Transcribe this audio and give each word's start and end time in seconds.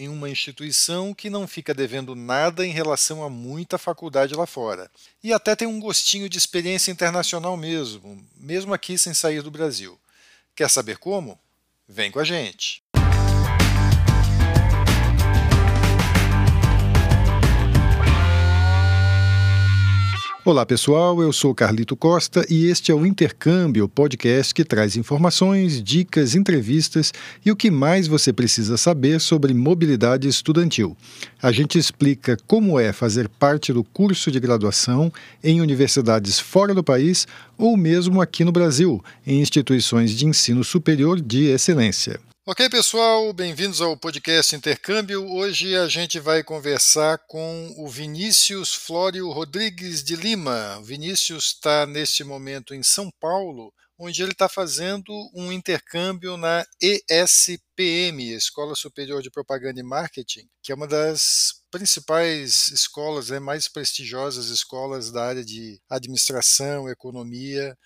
em 0.00 0.08
uma 0.08 0.30
instituição 0.30 1.12
que 1.12 1.28
não 1.28 1.46
fica 1.46 1.74
devendo 1.74 2.14
nada 2.14 2.64
em 2.66 2.70
relação 2.70 3.22
a 3.22 3.28
muita 3.28 3.76
faculdade 3.76 4.34
lá 4.34 4.46
fora. 4.46 4.90
E 5.22 5.30
até 5.30 5.54
tem 5.54 5.68
um 5.68 5.78
gostinho 5.78 6.26
de 6.26 6.38
experiência 6.38 6.90
internacional 6.90 7.54
mesmo, 7.54 8.18
mesmo 8.34 8.72
aqui 8.72 8.96
sem 8.96 9.12
sair 9.12 9.42
do 9.42 9.50
Brasil. 9.50 10.00
Quer 10.56 10.70
saber 10.70 10.96
como? 10.96 11.38
Vem 11.86 12.10
com 12.10 12.18
a 12.18 12.24
gente! 12.24 12.82
Olá 20.42 20.64
pessoal, 20.64 21.20
eu 21.20 21.34
sou 21.34 21.54
Carlito 21.54 21.94
Costa 21.94 22.46
e 22.48 22.64
este 22.64 22.90
é 22.90 22.94
o 22.94 23.04
Intercâmbio, 23.04 23.86
podcast 23.86 24.54
que 24.54 24.64
traz 24.64 24.96
informações, 24.96 25.82
dicas, 25.82 26.34
entrevistas 26.34 27.12
e 27.44 27.50
o 27.50 27.56
que 27.56 27.70
mais 27.70 28.08
você 28.08 28.32
precisa 28.32 28.78
saber 28.78 29.20
sobre 29.20 29.52
mobilidade 29.52 30.26
estudantil. 30.26 30.96
A 31.42 31.52
gente 31.52 31.78
explica 31.78 32.38
como 32.46 32.80
é 32.80 32.90
fazer 32.90 33.28
parte 33.28 33.70
do 33.70 33.84
curso 33.84 34.30
de 34.30 34.40
graduação 34.40 35.12
em 35.44 35.60
universidades 35.60 36.40
fora 36.40 36.72
do 36.72 36.82
país 36.82 37.28
ou 37.58 37.76
mesmo 37.76 38.22
aqui 38.22 38.42
no 38.42 38.50
Brasil, 38.50 39.04
em 39.26 39.42
instituições 39.42 40.10
de 40.12 40.24
ensino 40.24 40.64
superior 40.64 41.20
de 41.20 41.48
excelência. 41.48 42.18
Ok, 42.50 42.68
pessoal, 42.68 43.32
bem-vindos 43.32 43.80
ao 43.80 43.96
podcast 43.96 44.56
Intercâmbio. 44.56 45.24
Hoje 45.24 45.76
a 45.76 45.86
gente 45.86 46.18
vai 46.18 46.42
conversar 46.42 47.16
com 47.28 47.72
o 47.78 47.86
Vinícius 47.86 48.74
Flório 48.74 49.30
Rodrigues 49.30 50.02
de 50.02 50.16
Lima. 50.16 50.76
O 50.80 50.82
Vinícius 50.82 51.52
está 51.54 51.86
neste 51.86 52.24
momento 52.24 52.74
em 52.74 52.82
São 52.82 53.08
Paulo, 53.20 53.72
onde 53.96 54.20
ele 54.20 54.32
está 54.32 54.48
fazendo 54.48 55.12
um 55.32 55.52
intercâmbio 55.52 56.36
na 56.36 56.66
ESPM, 56.82 58.34
Escola 58.34 58.74
Superior 58.74 59.22
de 59.22 59.30
Propaganda 59.30 59.78
e 59.78 59.84
Marketing, 59.84 60.48
que 60.60 60.72
é 60.72 60.74
uma 60.74 60.88
das 60.88 61.62
principais 61.70 62.66
escolas, 62.72 63.30
né, 63.30 63.38
mais 63.38 63.68
prestigiosas 63.68 64.46
escolas 64.46 65.12
da 65.12 65.24
área 65.24 65.44
de 65.44 65.80
administração, 65.88 66.88
economia 66.88 67.78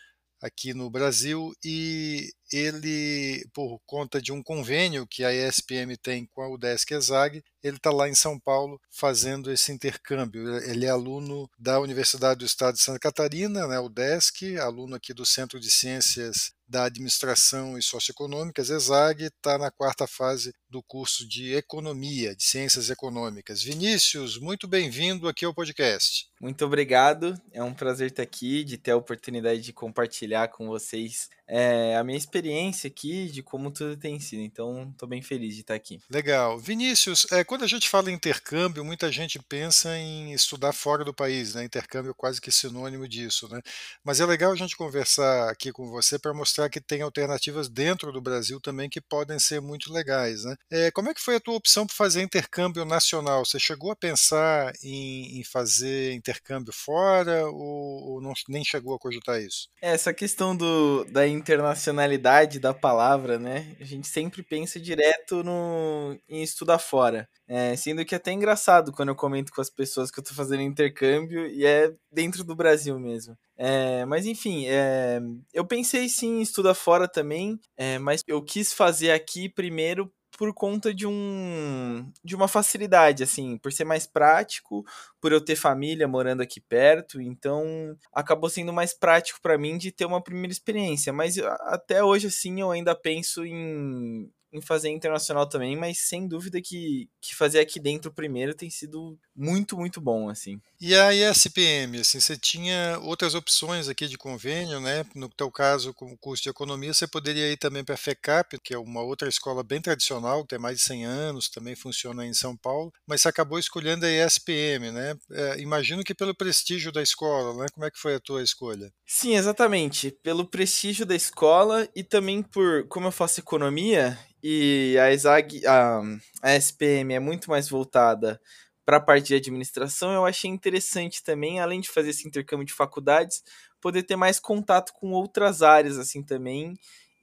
aqui 0.45 0.75
no 0.75 0.91
Brasil 0.91 1.53
e 1.65 2.31
ele, 2.53 3.43
por 3.55 3.81
conta 3.87 4.21
de 4.21 4.31
um 4.31 4.43
convênio 4.43 5.07
que 5.09 5.25
a 5.25 5.33
ESPM 5.33 5.97
tem 5.97 6.27
com 6.27 6.43
a 6.43 6.49
UDESC 6.49 6.95
ESAG, 6.95 7.43
ele 7.63 7.79
está 7.79 7.91
lá 7.91 8.09
em 8.09 8.15
São 8.15 8.39
Paulo 8.39 8.79
fazendo 8.91 9.51
esse 9.51 9.73
intercâmbio. 9.73 10.59
Ele 10.59 10.85
é 10.85 10.91
aluno 10.91 11.49
da 11.59 11.81
Universidade 11.81 12.41
do 12.41 12.45
Estado 12.45 12.75
de 12.75 12.83
Santa 12.83 12.99
Catarina, 12.99 13.67
né, 13.67 13.79
UDESC, 13.81 14.59
aluno 14.59 14.95
aqui 14.95 15.15
do 15.15 15.25
Centro 15.25 15.59
de 15.59 15.71
Ciências 15.71 16.53
da 16.67 16.85
Administração 16.85 17.79
e 17.79 17.83
Socioeconômicas, 17.83 18.71
ESAG, 18.71 19.25
está 19.25 19.59
na 19.59 19.71
quarta 19.71 20.07
fase 20.07 20.53
do 20.69 20.83
curso 20.83 21.29
de 21.29 21.55
Economia, 21.55 22.35
de 22.35 22.43
Ciências 22.43 22.91
Econômicas. 22.91 23.63
Vinícius, 23.63 24.39
muito 24.39 24.67
bem-vindo 24.67 25.29
aqui 25.29 25.45
ao 25.45 25.55
podcast. 25.55 26.29
Muito 26.41 26.65
obrigado, 26.65 27.35
é 27.53 27.63
um 27.63 27.73
prazer 27.73 28.11
estar 28.11 28.23
aqui, 28.23 28.65
de 28.65 28.77
ter 28.77 28.91
a 28.91 28.97
oportunidade 28.97 29.61
de 29.61 29.73
compartilhar 29.73 30.49
com 30.49 30.67
vocês 30.67 31.29
é, 31.47 31.97
a 31.97 32.05
minha 32.05 32.19
experiência 32.19 32.89
aqui 32.89 33.27
de 33.27 33.43
como 33.43 33.71
tudo 33.71 33.97
tem 33.97 34.19
sido. 34.19 34.41
Então, 34.41 34.91
estou 34.91 35.09
bem 35.09 35.23
feliz 35.23 35.55
de 35.55 35.61
estar 35.61 35.75
aqui. 35.75 36.01
Legal. 36.11 36.59
Vinícius, 36.59 37.27
é, 37.31 37.45
quando 37.45 37.65
a 37.65 37.67
gente 37.67 37.89
fala 37.89 38.11
em 38.11 38.15
intercâmbio, 38.15 38.85
muita 38.85 39.11
gente 39.13 39.39
pensa 39.39 39.97
em 39.97 40.33
estudar 40.33 40.73
fora 40.73 41.05
do 41.05 41.15
país, 41.15 41.55
né? 41.55 41.65
Intercâmbio 41.65 42.11
é 42.11 42.15
quase 42.17 42.41
que 42.41 42.51
sinônimo 42.51 43.07
disso, 43.07 43.49
né? 43.49 43.61
Mas 44.03 44.21
é 44.21 44.27
legal 44.27 44.53
a 44.53 44.57
gente 44.57 44.77
conversar 44.77 45.51
aqui 45.51 45.73
com 45.73 45.89
você 45.89 46.19
para 46.19 46.35
mostrar 46.35 46.69
que 46.71 46.81
tem 46.81 47.03
alternativas 47.03 47.69
dentro 47.69 48.13
do 48.13 48.21
Brasil 48.21 48.61
também 48.61 48.89
que 48.89 49.01
podem 49.01 49.39
ser 49.39 49.61
muito 49.61 49.93
legais, 49.93 50.45
né? 50.45 50.57
É, 50.71 50.91
como 50.91 51.11
é 51.11 51.15
que 51.15 51.21
foi 51.21 51.37
a 51.37 51.41
tua 51.41 51.55
opção 51.55 51.87
por 51.87 51.95
fazer 51.95 52.23
intercâmbio 52.23 52.85
nacional? 52.85 53.45
Você 53.45 53.59
chegou 53.59 53.91
a 53.91 53.97
pensar 53.97 54.73
em, 54.83 55.41
em 55.41 55.45
fazer 55.45 56.13
intercâmbio 56.15 56.73
fora 56.73 57.47
ou, 57.47 58.15
ou 58.15 58.21
não, 58.21 58.33
nem 58.49 58.65
chegou 58.65 58.95
a 58.95 58.99
cogitar 58.99 59.41
isso? 59.41 59.69
É, 59.81 59.93
essa 59.93 60.13
questão 60.13 60.57
do, 60.57 61.05
da 61.05 61.34
internacionalidade 61.35 62.59
da 62.59 62.73
palavra, 62.73 63.39
né? 63.39 63.77
A 63.81 63.85
gente 63.85 64.09
sempre 64.09 64.43
pensa 64.43 64.81
direto 64.81 65.43
no, 65.43 66.19
em 66.29 66.43
estudar 66.43 66.79
fora. 66.79 67.29
É, 67.47 67.77
sendo 67.77 68.05
que 68.05 68.15
é 68.15 68.19
até 68.19 68.33
engraçado 68.33 68.93
quando 68.93 69.11
eu 69.11 69.15
comento 69.15 69.53
com 69.53 69.61
as 69.61 69.69
pessoas 69.69 70.11
que 70.11 70.19
eu 70.19 70.25
tô 70.25 70.33
fazendo 70.33 70.63
intercâmbio 70.63 71.47
e 71.47 71.67
é 71.67 71.93
dentro 72.11 72.43
do 72.43 72.57
Brasil 72.57 72.99
mesmo. 72.99 73.37
É, 73.57 74.05
mas 74.07 74.27
enfim, 74.27 74.67
é, 74.67 75.21
eu 75.53 75.65
pensei 75.65 76.09
sim 76.09 76.39
em 76.39 76.43
estudar 76.43 76.75
fora 76.75 77.07
também, 77.07 77.61
é, 77.77 77.99
mas 77.99 78.23
eu 78.27 78.43
quis 78.43 78.73
fazer 78.73 79.11
aqui 79.11 79.49
primeiro 79.49 80.11
por 80.37 80.53
conta 80.53 80.93
de 80.93 81.07
um 81.07 82.11
de 82.23 82.35
uma 82.35 82.49
facilidade 82.49 83.23
assim, 83.23 83.59
por 83.59 83.73
ser 83.73 83.85
mais 83.85 84.07
prático, 84.07 84.85
por 85.21 85.33
eu 85.33 85.41
ter 85.41 85.57
família 85.57 86.09
morando 86.09 86.43
aqui 86.43 86.61
perto, 86.61 87.21
então 87.21 87.97
acabou 88.13 88.51
sendo 88.51 88.73
mais 88.73 88.93
prático 88.93 89.41
para 89.41 89.59
mim 89.59 89.79
de 89.79 89.93
ter 89.93 90.05
uma 90.07 90.23
primeira 90.23 90.53
experiência, 90.53 91.13
mas 91.13 91.39
até 91.39 92.03
hoje 92.03 92.29
assim 92.29 92.61
eu 92.61 92.71
ainda 92.71 92.95
penso 92.95 93.45
em 93.45 94.31
em 94.55 94.61
fazer 94.61 94.89
internacional 94.89 95.49
também, 95.49 95.77
mas 95.77 95.99
sem 95.99 96.29
dúvida 96.29 96.63
que, 96.63 97.09
que 97.21 97.35
fazer 97.35 97.59
aqui 97.59 97.81
dentro 97.81 98.13
primeiro 98.13 98.55
tem 98.55 98.71
sido 98.71 99.19
muito, 99.35 99.77
muito 99.77 100.01
bom, 100.01 100.29
assim. 100.29 100.61
E 100.81 100.95
a 100.95 101.13
ESPM, 101.13 101.99
assim, 102.01 102.21
você 102.21 102.37
tinha 102.37 102.99
outras 103.03 103.35
opções 103.35 103.89
aqui 103.89 104.07
de 104.07 104.17
convênio, 104.17 104.81
né? 104.81 105.05
No 105.15 105.29
teu 105.29 105.51
caso, 105.51 105.93
com 105.93 106.13
o 106.13 106.19
curso 106.19 106.43
de 106.43 106.51
economia, 106.51 106.95
você 106.95 107.07
poderia 107.07 107.51
ir 107.51 107.57
também 107.57 107.83
para 107.83 107.95
a 107.97 107.99
FECAP, 107.99 108.59
que 108.63 108.73
é 108.73 108.79
uma 108.79 109.03
outra 109.03 109.29
escola 109.29 109.65
bem 109.65 109.81
tradicional, 109.81 110.43
que 110.43 110.51
tem 110.51 110.59
mais 110.59 110.77
de 110.79 110.85
100 110.85 111.05
anos, 111.05 111.49
também 111.49 111.75
funciona 111.75 112.25
em 112.25 112.35
São 112.35 112.57
Paulo, 112.57 112.93
mas 113.07 113.23
você 113.23 113.29
acabou 113.29 113.59
escolhendo 113.59 114.07
a 114.07 114.11
ESPM, 114.11 114.93
né? 114.93 115.17
É, 115.33 115.61
imagino 115.61 116.05
que 116.05 116.15
pelo 116.15 116.35
prestígio 116.35 116.93
da 116.93 117.03
escola, 117.03 117.55
né? 117.61 117.67
Como 117.73 117.87
é 117.87 117.91
que 117.91 117.99
foi 117.99 118.15
a 118.15 118.21
tua 118.21 118.43
escolha? 118.43 118.93
Sim, 119.07 119.35
exatamente. 119.35 120.13
Pelo 120.23 120.47
prestígio 120.47 121.05
da 121.05 121.15
escola 121.15 121.89
e 121.95 122.05
também 122.05 122.43
por, 122.43 122.87
como 122.89 123.09
eu 123.09 123.13
faço 123.13 123.41
economia, 123.41 124.19
e 124.47 124.99
a 124.99 125.11
ESAG, 125.11 125.67
a, 125.67 126.03
a 126.43 126.55
SPM 126.55 127.15
é 127.15 127.19
muito 127.19 127.49
mais 127.49 127.67
voltada 127.67 128.39
para 128.85 128.99
a 128.99 129.01
parte 129.01 129.29
de 129.29 129.35
administração, 129.37 130.13
eu 130.13 130.27
achei 130.27 130.51
interessante 130.51 131.25
também, 131.25 131.61
além 131.61 131.81
de 131.81 131.89
fazer 131.89 132.11
esse 132.11 132.29
intercâmbio 132.29 132.67
de 132.67 132.75
faculdades, 132.75 133.43
poder 133.81 134.03
ter 134.03 134.17
mais 134.17 134.39
contato 134.39 134.93
com 134.93 135.13
outras 135.13 135.63
áreas 135.63 135.97
assim 135.99 136.23
também 136.23 136.75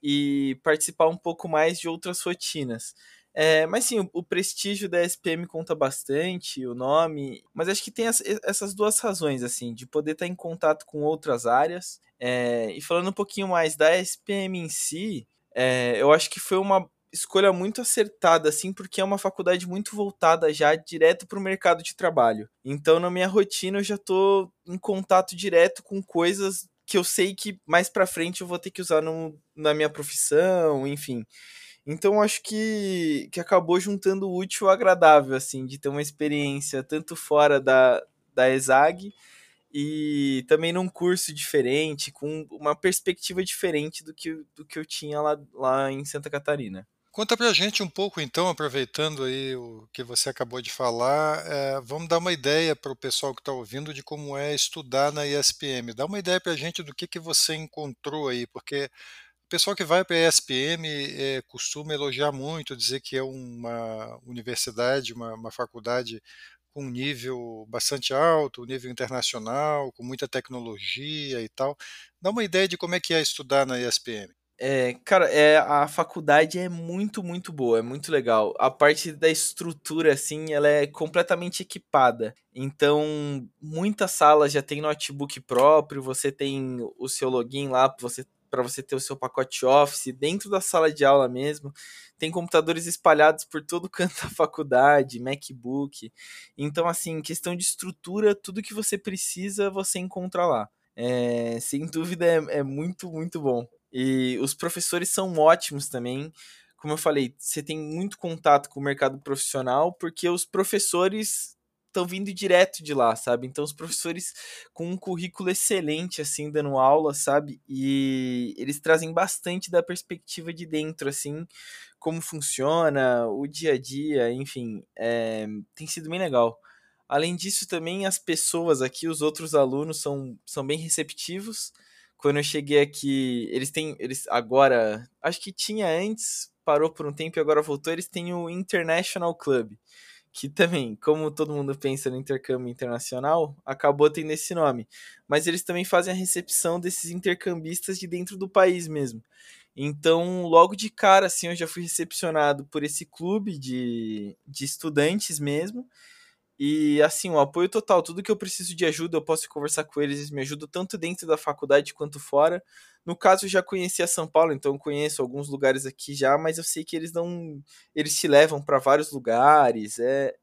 e 0.02 0.60
participar 0.64 1.10
um 1.10 1.16
pouco 1.16 1.48
mais 1.48 1.80
de 1.80 1.88
outras 1.88 2.20
rotinas. 2.22 2.96
É, 3.36 3.68
mas 3.68 3.86
sim, 3.86 4.00
o, 4.00 4.10
o, 4.14 4.24
prestígio 4.24 4.90
da 4.90 5.04
SPM 5.04 5.46
conta 5.46 5.76
bastante, 5.76 6.66
o 6.66 6.74
nome, 6.74 7.44
mas 7.54 7.70
acho 7.70 7.84
que 7.84 7.92
tem 7.92 8.08
as, 8.08 8.20
essas 8.44 8.74
duas 8.74 8.98
razões, 8.98 9.44
assim, 9.44 9.76
de 9.76 9.86
poder 9.86 10.14
estar 10.14 10.26
em 10.26 10.36
contato 10.36 10.88
com 10.88 11.02
outras 11.04 11.46
áreas. 11.46 12.02
É, 12.20 12.72
e 12.72 12.82
falando 12.82 13.10
um 13.10 13.14
pouquinho 13.14 13.48
mais 13.48 13.76
da 13.76 13.96
SPM 13.96 14.58
em 14.58 14.70
si, 14.70 15.28
é, 15.54 15.96
eu 15.98 16.12
acho 16.12 16.30
que 16.32 16.40
foi 16.40 16.58
uma 16.58 16.90
escolha 17.12 17.52
muito 17.52 17.82
acertada, 17.82 18.50
assim, 18.50 18.72
porque 18.72 19.02
é 19.02 19.04
uma 19.04 19.18
faculdade 19.18 19.68
muito 19.68 19.96
voltada 19.96 20.54
já 20.54 20.76
direto 20.76 21.28
para 21.28 21.38
o 21.38 21.42
mercado 21.42 21.84
de 21.84 21.96
trabalho. 21.96 22.50
Então, 22.64 23.00
na 23.00 23.10
minha 23.10 23.28
rotina, 23.28 23.80
eu 23.80 23.84
já 23.84 23.96
estou 23.96 24.52
em 24.68 24.78
contato 24.78 25.36
direto 25.36 25.84
com 25.84 26.02
coisas 26.02 26.68
que 26.86 26.98
eu 26.98 27.04
sei 27.04 27.34
que 27.34 27.60
mais 27.66 27.90
para 27.90 28.08
frente 28.08 28.42
eu 28.42 28.48
vou 28.48 28.60
ter 28.60 28.72
que 28.72 28.82
usar 28.82 29.02
no, 29.02 29.38
na 29.56 29.74
minha 29.74 29.90
profissão, 29.90 30.88
enfim. 30.88 31.26
Então, 31.86 32.22
acho 32.22 32.42
que, 32.44 33.30
que 33.32 33.40
acabou 33.40 33.80
juntando 33.80 34.28
o 34.30 34.38
útil 34.38 34.68
ao 34.68 34.74
agradável, 34.74 35.36
assim, 35.36 35.66
de 35.66 35.80
ter 35.80 35.90
uma 35.90 36.02
experiência 36.02 36.84
tanto 36.84 37.16
fora 37.16 37.60
da, 37.60 38.02
da 38.34 38.50
ESAG 38.50 39.14
e 39.74 40.46
também 40.48 40.74
num 40.74 40.88
curso 40.88 41.34
diferente, 41.34 42.12
com 42.12 42.46
uma 42.52 42.76
perspectiva 42.76 43.44
diferente 43.44 44.04
do 44.04 44.14
que, 44.14 44.44
do 44.56 44.66
que 44.66 44.78
eu 44.78 44.86
tinha 44.86 45.22
lá, 45.22 45.40
lá 45.54 45.92
em 45.92 46.04
Santa 46.06 46.30
Catarina. 46.30 46.88
Conta 47.14 47.36
pra 47.36 47.52
gente 47.52 47.84
um 47.84 47.90
pouco, 47.90 48.22
então, 48.22 48.48
aproveitando 48.48 49.26
aí 49.26 49.54
o 49.54 49.86
que 49.92 50.02
você 50.02 50.30
acabou 50.30 50.62
de 50.62 50.72
falar, 50.72 51.46
é, 51.46 51.82
vamos 51.82 52.08
dar 52.08 52.20
uma 52.20 52.32
ideia 52.32 52.74
para 52.74 52.92
o 52.92 52.96
pessoal 52.96 53.36
que 53.36 53.42
está 53.42 53.52
ouvindo 53.52 53.94
de 53.94 54.02
como 54.02 54.38
é 54.38 54.56
estudar 54.56 55.12
na 55.12 55.28
ESPM. 55.28 55.94
Dá 55.94 56.06
uma 56.06 56.20
ideia 56.20 56.40
para 56.40 56.54
a 56.54 56.56
gente 56.56 56.82
do 56.82 56.96
que, 56.96 57.06
que 57.08 57.20
você 57.20 57.54
encontrou 57.54 58.30
aí, 58.30 58.48
porque 58.48 58.86
o 59.46 59.50
pessoal 59.50 59.76
que 59.76 59.84
vai 59.84 60.06
para 60.06 60.16
a 60.16 60.30
ESPM 60.30 60.88
é, 60.88 61.42
costuma 61.48 61.94
elogiar 61.94 62.32
muito, 62.32 62.78
dizer 62.78 63.02
que 63.02 63.18
é 63.18 63.24
uma 63.24 64.18
universidade, 64.26 65.14
uma, 65.14 65.34
uma 65.34 65.52
faculdade 65.52 66.22
com 66.74 66.86
um 66.86 66.90
nível 66.92 67.66
bastante 67.70 68.14
alto, 68.14 68.64
um 68.64 68.66
nível 68.66 68.92
internacional, 68.92 69.92
com 69.94 70.04
muita 70.04 70.28
tecnologia 70.30 71.42
e 71.42 71.50
tal. 71.50 71.78
Dá 72.22 72.32
uma 72.32 72.44
ideia 72.44 72.68
de 72.70 72.78
como 72.78 72.96
é 72.96 73.00
que 73.02 73.14
é 73.14 73.22
estudar 73.22 73.66
na 73.66 73.80
ESPM. 73.80 74.34
É, 74.60 74.94
cara, 75.04 75.28
é, 75.32 75.58
a 75.58 75.88
faculdade 75.88 76.60
é 76.60 76.70
muito, 76.70 77.24
muito 77.24 77.52
boa, 77.52 77.80
é 77.80 77.82
muito 77.82 78.12
legal. 78.12 78.54
A 78.60 78.70
parte 78.70 79.12
da 79.12 79.28
estrutura, 79.28 80.14
assim, 80.14 80.54
ela 80.54 80.68
é 80.68 80.86
completamente 80.86 81.64
equipada. 81.64 82.36
Então, 82.54 83.50
muitas 83.60 84.12
salas 84.12 84.52
já 84.52 84.62
tem 84.62 84.80
notebook 84.80 85.40
próprio, 85.42 86.04
você 86.04 86.32
tem 86.32 86.78
o 87.00 87.10
seu 87.10 87.28
login 87.30 87.70
lá, 87.70 87.94
você 88.00 88.26
para 88.52 88.62
você 88.62 88.84
ter 88.84 88.96
o 88.96 89.00
seu 89.00 89.16
pacote 89.16 89.66
Office 89.66 90.14
dentro 90.14 90.50
da 90.50 90.60
sala 90.60 90.92
de 90.92 91.06
aula 91.06 91.30
mesmo. 91.30 91.72
Tem 92.20 92.30
computadores 92.30 92.86
espalhados 92.86 93.46
por 93.46 93.64
todo 93.66 93.88
canto 93.90 94.14
da 94.22 94.30
faculdade, 94.30 95.22
MacBook. 95.22 96.12
Então, 96.58 96.86
assim, 96.88 97.22
questão 97.22 97.56
de 97.56 97.64
estrutura, 97.64 98.36
tudo 98.36 98.62
que 98.62 98.74
você 98.74 98.98
precisa 98.98 99.70
você 99.72 100.00
encontra 100.00 100.46
lá. 100.46 100.70
É, 100.96 101.60
sem 101.62 101.86
dúvida 101.88 102.26
é, 102.26 102.60
é 102.60 102.64
muito, 102.64 103.10
muito 103.10 103.40
bom. 103.42 103.66
E 103.92 104.38
os 104.42 104.54
professores 104.54 105.10
são 105.10 105.38
ótimos 105.38 105.90
também 105.90 106.32
como 106.82 106.94
eu 106.94 106.98
falei, 106.98 107.36
você 107.38 107.62
tem 107.62 107.78
muito 107.78 108.18
contato 108.18 108.68
com 108.68 108.80
o 108.80 108.84
mercado 108.84 109.20
profissional, 109.20 109.94
porque 109.94 110.28
os 110.28 110.44
professores 110.44 111.56
estão 111.86 112.08
vindo 112.08 112.34
direto 112.34 112.84
de 112.84 112.92
lá, 112.92 113.16
sabe? 113.16 113.46
Então 113.46 113.64
os 113.64 113.72
professores 113.72 114.34
com 114.74 114.90
um 114.90 114.98
currículo 114.98 115.52
excelente 115.52 116.22
assim 116.22 116.50
dando 116.50 116.80
aula, 116.80 117.14
sabe? 117.14 117.62
E 117.70 118.56
eles 118.58 118.80
trazem 118.80 119.14
bastante 119.14 119.70
da 119.70 119.84
perspectiva 119.84 120.52
de 120.52 120.66
dentro 120.66 121.08
assim, 121.08 121.46
como 122.00 122.20
funciona 122.20 123.28
o 123.28 123.46
dia 123.46 123.74
a 123.74 123.78
dia, 123.78 124.32
enfim, 124.32 124.84
é, 124.98 125.46
tem 125.76 125.86
sido 125.86 126.10
bem 126.10 126.18
legal. 126.20 126.60
Além 127.08 127.36
disso, 127.36 127.68
também 127.68 128.08
as 128.08 128.18
pessoas 128.18 128.82
aqui, 128.82 129.08
os 129.08 129.22
outros 129.22 129.54
alunos 129.54 130.02
são, 130.02 130.36
são 130.46 130.66
bem 130.66 130.80
receptivos. 130.80 131.72
Quando 132.22 132.38
eu 132.38 132.44
cheguei 132.44 132.80
aqui, 132.82 133.48
eles 133.52 133.72
têm, 133.72 133.96
eles 134.00 134.28
agora, 134.30 135.10
acho 135.22 135.42
que 135.42 135.52
tinha 135.52 135.88
antes, 135.88 136.52
parou 136.64 136.92
por 136.92 137.06
um 137.08 137.14
tempo 137.14 137.40
e 137.40 137.42
agora 137.42 137.62
voltou. 137.62 137.92
Eles 137.92 138.08
têm 138.08 138.34
o 138.34 138.50
International 138.50 139.34
Club 139.36 139.74
que 140.34 140.48
também, 140.48 140.96
como 140.96 141.30
todo 141.30 141.54
mundo 141.54 141.78
pensa 141.78 142.10
no 142.10 142.16
intercâmbio 142.16 142.70
internacional, 142.70 143.56
acabou 143.66 144.10
tendo 144.10 144.32
esse 144.32 144.56
nome. 144.56 144.88
Mas 145.28 145.46
eles 145.46 145.64
também 145.64 145.84
fazem 145.84 146.14
a 146.14 146.16
recepção 146.16 146.80
desses 146.80 147.12
intercambistas 147.12 148.00
de 148.00 148.08
dentro 148.08 148.38
do 148.38 148.48
país 148.48 148.88
mesmo. 148.88 149.22
Então, 149.76 150.44
logo 150.44 150.76
de 150.76 150.90
cara, 150.90 151.28
assim, 151.28 151.48
eu 151.48 151.56
já 151.56 151.68
fui 151.68 151.84
recepcionado 151.84 152.66
por 152.66 152.84
esse 152.84 153.06
clube 153.06 153.58
de, 153.58 154.36
de 154.48 154.66
estudantes 154.66 155.40
mesmo. 155.40 155.88
E 156.64 157.02
assim, 157.02 157.32
o 157.32 157.40
apoio 157.40 157.68
total, 157.68 158.04
tudo 158.04 158.22
que 158.22 158.30
eu 158.32 158.38
preciso 158.38 158.76
de 158.76 158.86
ajuda, 158.86 159.18
eu 159.18 159.22
posso 159.24 159.50
conversar 159.50 159.84
com 159.84 160.00
eles, 160.00 160.20
eles 160.20 160.30
me 160.32 160.42
ajudam 160.42 160.68
tanto 160.68 160.96
dentro 160.96 161.26
da 161.26 161.36
faculdade 161.36 161.92
quanto 161.92 162.20
fora. 162.20 162.64
No 163.04 163.16
caso, 163.18 163.46
eu 163.46 163.50
já 163.50 163.64
conhecia 163.64 164.06
São 164.06 164.28
Paulo, 164.28 164.54
então 164.54 164.78
conheço 164.78 165.24
alguns 165.24 165.50
lugares 165.50 165.88
aqui 165.88 166.14
já, 166.14 166.38
mas 166.38 166.60
eu 166.60 166.64
sei 166.64 166.84
que 166.86 166.96
eles 166.96 167.12
não. 167.12 167.60
Eles 167.96 168.16
te 168.20 168.28
levam 168.28 168.62
para 168.64 168.78
vários 168.78 169.12
lugares, 169.12 169.98
é, 169.98 170.36